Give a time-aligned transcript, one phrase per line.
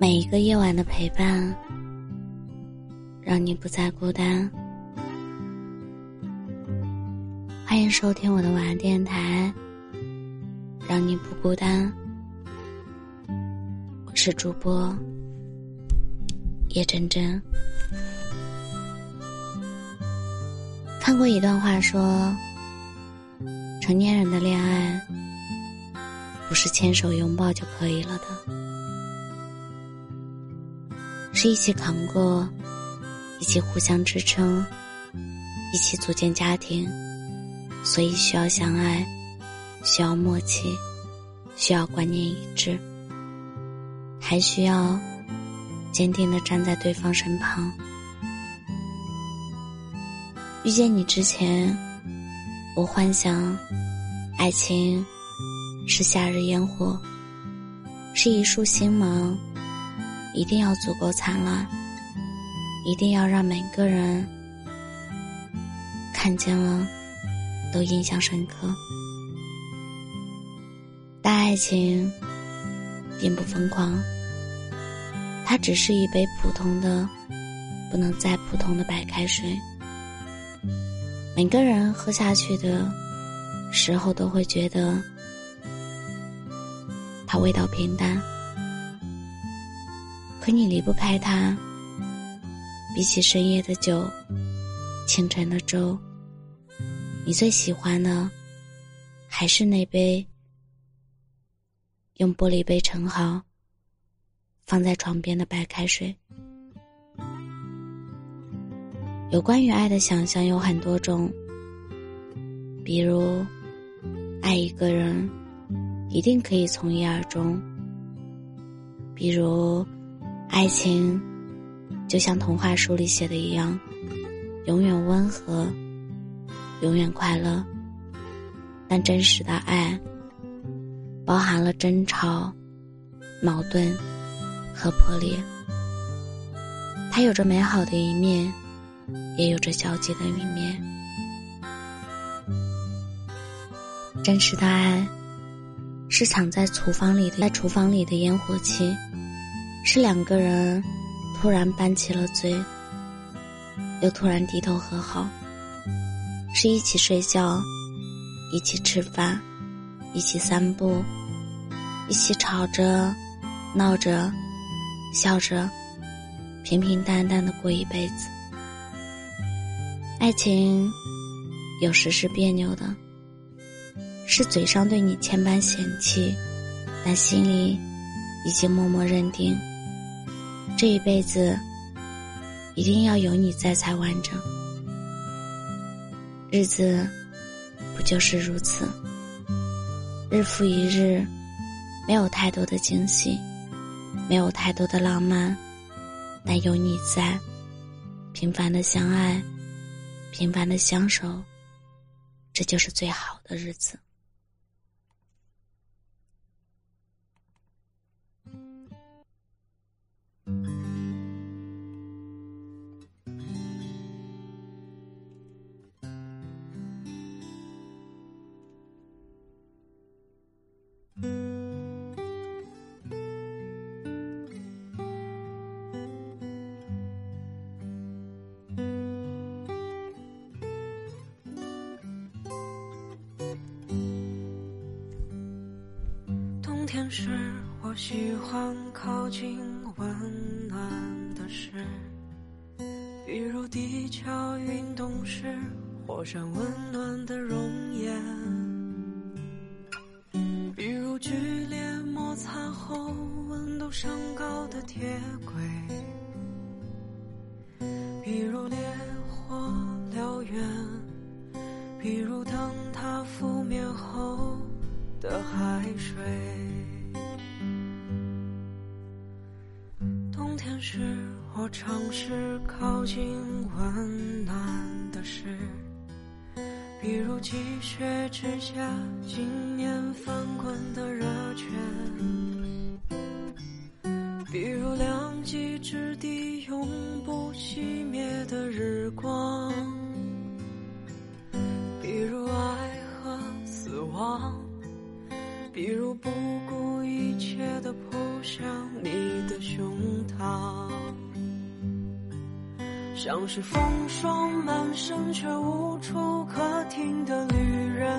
[0.00, 1.54] 每一个夜晚的陪伴，
[3.20, 4.50] 让你不再孤单。
[7.66, 9.52] 欢迎收听我的晚安电台，
[10.88, 11.92] 让你不孤单。
[14.06, 14.90] 我是主播
[16.70, 17.38] 叶真真。
[20.98, 22.34] 看过一段话，说，
[23.82, 24.98] 成年人的恋爱
[26.48, 28.59] 不是牵手拥抱就可以了的。
[31.42, 32.46] 是一起扛过，
[33.38, 34.62] 一起互相支撑，
[35.72, 36.86] 一起组建家庭，
[37.82, 39.02] 所以需要相爱，
[39.82, 40.70] 需要默契，
[41.56, 42.78] 需要观念一致，
[44.20, 45.00] 还需要
[45.92, 47.72] 坚定的站在对方身旁。
[50.62, 51.74] 遇见你之前，
[52.76, 53.56] 我幻想，
[54.36, 55.02] 爱情
[55.88, 57.00] 是夏日烟火，
[58.12, 59.34] 是一束星芒。
[60.34, 61.66] 一定要足够灿烂，
[62.86, 64.26] 一定要让每个人
[66.14, 66.86] 看见了
[67.72, 68.72] 都印象深刻。
[71.22, 72.10] 但爱情
[73.20, 73.92] 并不疯狂，
[75.44, 77.08] 它只是一杯普通的、
[77.90, 79.58] 不能再普通的白开水。
[81.36, 82.90] 每个人喝下去的
[83.72, 85.02] 时候，都会觉得
[87.26, 88.20] 它味道平淡。
[90.50, 91.56] 可你离不开它。
[92.92, 94.04] 比起深夜的酒，
[95.06, 95.96] 清晨的粥，
[97.24, 98.28] 你最喜欢的
[99.28, 100.26] 还是那杯
[102.16, 103.40] 用玻璃杯盛好、
[104.66, 106.12] 放在床边的白开水。
[109.30, 111.30] 有关于爱的想象有很多种，
[112.84, 113.46] 比如
[114.42, 115.30] 爱一个人
[116.08, 117.56] 一定可以从一而终，
[119.14, 119.86] 比如。
[120.50, 121.20] 爱情，
[122.08, 123.78] 就像童话书里写的一样，
[124.66, 125.66] 永远温和，
[126.82, 127.64] 永远快乐。
[128.88, 129.98] 但真实的爱，
[131.24, 132.52] 包含了争吵、
[133.40, 133.96] 矛盾
[134.74, 135.38] 和破裂。
[137.12, 138.52] 它有着美好的一面，
[139.38, 140.82] 也有着消极的一面。
[144.24, 145.06] 真实的爱，
[146.08, 148.92] 是藏在厨房里的，在厨房里的烟火气。
[149.84, 150.82] 是两个人
[151.40, 152.54] 突然拌起了嘴，
[154.02, 155.28] 又突然低头和好。
[156.54, 157.60] 是一起睡觉，
[158.52, 159.40] 一起吃饭，
[160.12, 161.02] 一起散步，
[162.08, 163.14] 一起吵着、
[163.74, 164.30] 闹着、
[165.14, 165.68] 笑着，
[166.62, 168.28] 平平淡淡的过一辈子。
[170.18, 170.90] 爱情
[171.80, 172.94] 有时是别扭的，
[174.26, 176.34] 是嘴上对你千般嫌弃，
[177.04, 177.78] 但心里
[178.44, 179.56] 已经默默认定。
[180.76, 181.58] 这一辈子，
[182.74, 184.34] 一定要有你在才完整。
[186.50, 187.06] 日子
[187.94, 188.88] 不就是如此？
[190.30, 191.24] 日复一日，
[192.08, 193.38] 没有太多的惊喜，
[194.28, 195.56] 没有太多的浪漫，
[196.44, 197.38] 但有你在，
[198.32, 199.42] 平凡的相爱，
[200.32, 201.42] 平凡的相守，
[202.52, 203.98] 这就是最好的日子。
[236.90, 237.30] 天时，
[237.82, 239.60] 我喜欢靠近
[239.96, 240.80] 温暖
[241.36, 241.70] 的事，
[243.24, 245.56] 比如地壳运动时
[246.04, 248.20] 火山温暖的熔岩，
[250.74, 251.30] 比如剧
[251.68, 251.80] 烈
[252.12, 253.14] 摩擦后
[253.48, 255.16] 温度升高的铁
[255.46, 255.54] 轨，
[258.24, 258.76] 比如烈
[259.28, 259.56] 火
[260.12, 260.68] 燎原，
[262.00, 262.52] 比如灯
[262.92, 264.58] 塔覆灭后
[265.20, 266.68] 的海水。
[270.82, 270.98] 是，
[271.54, 273.36] 我尝试靠近
[273.76, 274.54] 温暖
[275.12, 275.44] 的事，
[277.02, 278.90] 比如积雪之下
[279.26, 281.68] 经年翻滚的热泉，
[284.50, 286.88] 比如两极之地永
[287.26, 289.70] 不熄灭的日光，
[292.00, 294.58] 比如爱和死亡，
[295.74, 296.30] 比如不
[296.66, 298.66] 顾一切的扑向
[299.02, 299.10] 你
[300.40, 300.90] 的胸。
[303.14, 307.56] 像是风霜满身却无处可停的旅
[307.94, 308.18] 人。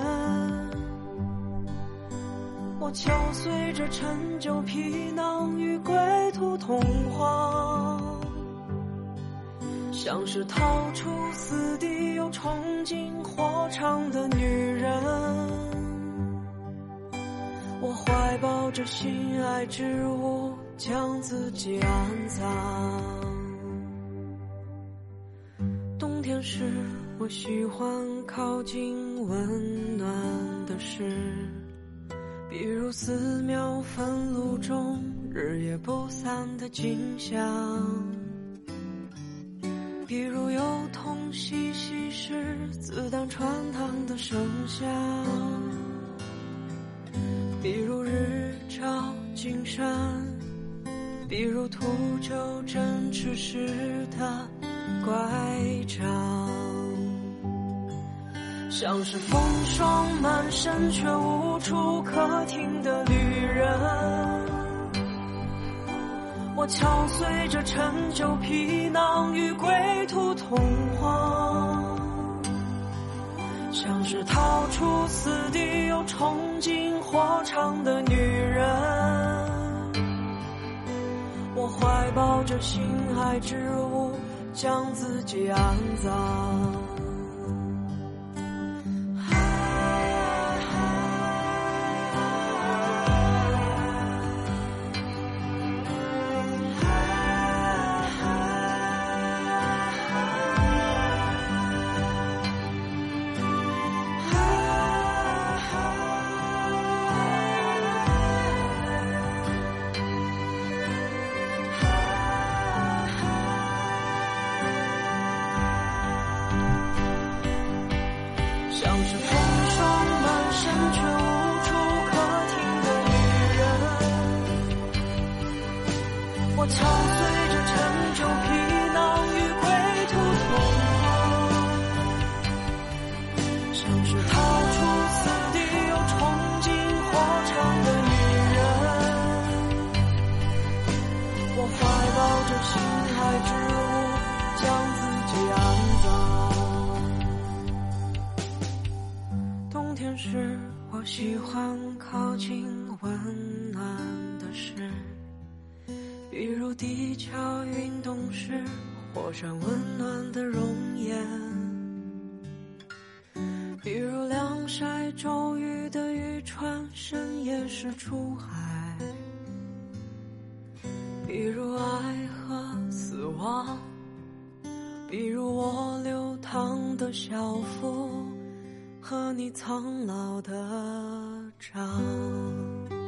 [2.78, 5.94] 我敲碎着陈旧皮囊与归
[6.32, 6.80] 途同
[7.10, 8.00] 话，
[9.92, 14.92] 像是逃出死地又冲进火场的女人。
[17.80, 20.52] 我怀抱着心爱之物，
[20.84, 22.44] 将自己安葬。
[25.96, 26.72] 冬天时，
[27.20, 27.86] 我喜欢
[28.26, 30.12] 靠近温暖
[30.66, 31.08] 的事，
[32.50, 35.00] 比如寺庙焚炉中
[35.30, 37.32] 日夜不散的景象，
[40.08, 40.60] 比如幼
[40.92, 44.36] 童嬉戏时子弹穿膛的声
[44.66, 44.84] 响，
[47.62, 49.88] 比如日照金山，
[51.32, 51.86] 比如秃
[52.20, 54.48] 鹫振翅时的。
[55.02, 55.14] 乖
[55.88, 55.98] 张，
[58.70, 63.14] 像是风霜满身却无处可停的旅
[63.46, 63.66] 人。
[66.54, 67.82] 我敲碎着陈
[68.12, 69.70] 旧皮囊与归
[70.08, 70.58] 途同
[71.00, 71.98] 往，
[73.72, 79.01] 像是逃出死地又冲进火场的女人。
[81.62, 82.82] 我怀抱着心
[83.14, 84.12] 海之物。
[84.54, 87.01] 将自己安葬
[118.82, 119.26] 像是风
[119.70, 119.78] 霜
[120.22, 120.60] 满身
[120.92, 121.22] 却无
[121.62, 121.68] 处
[122.10, 122.12] 可
[122.50, 123.10] 停的女
[123.56, 123.62] 人，
[126.56, 127.16] 我敲碎
[127.48, 127.72] 着陈
[128.18, 128.44] 旧皮
[128.92, 128.98] 囊
[129.28, 129.64] 与归
[130.10, 130.12] 途
[130.42, 130.44] 同
[130.98, 131.06] 往。
[133.72, 134.10] 像是。
[150.12, 150.16] 葬。
[150.16, 150.58] 冬天时，
[150.90, 152.66] 我喜欢靠近
[153.00, 153.82] 温暖
[154.38, 154.74] 的事。
[156.30, 158.62] 比如地壳运动时，
[159.14, 160.62] 火山温暖的熔
[160.96, 161.16] 岩；
[163.82, 168.50] 比如晾晒骤雨的渔船，深夜时出海；
[171.26, 173.78] 比如爱和死亡；
[175.08, 178.21] 比如我流淌的小腹
[179.12, 180.50] 和你苍老的
[181.60, 183.01] 掌。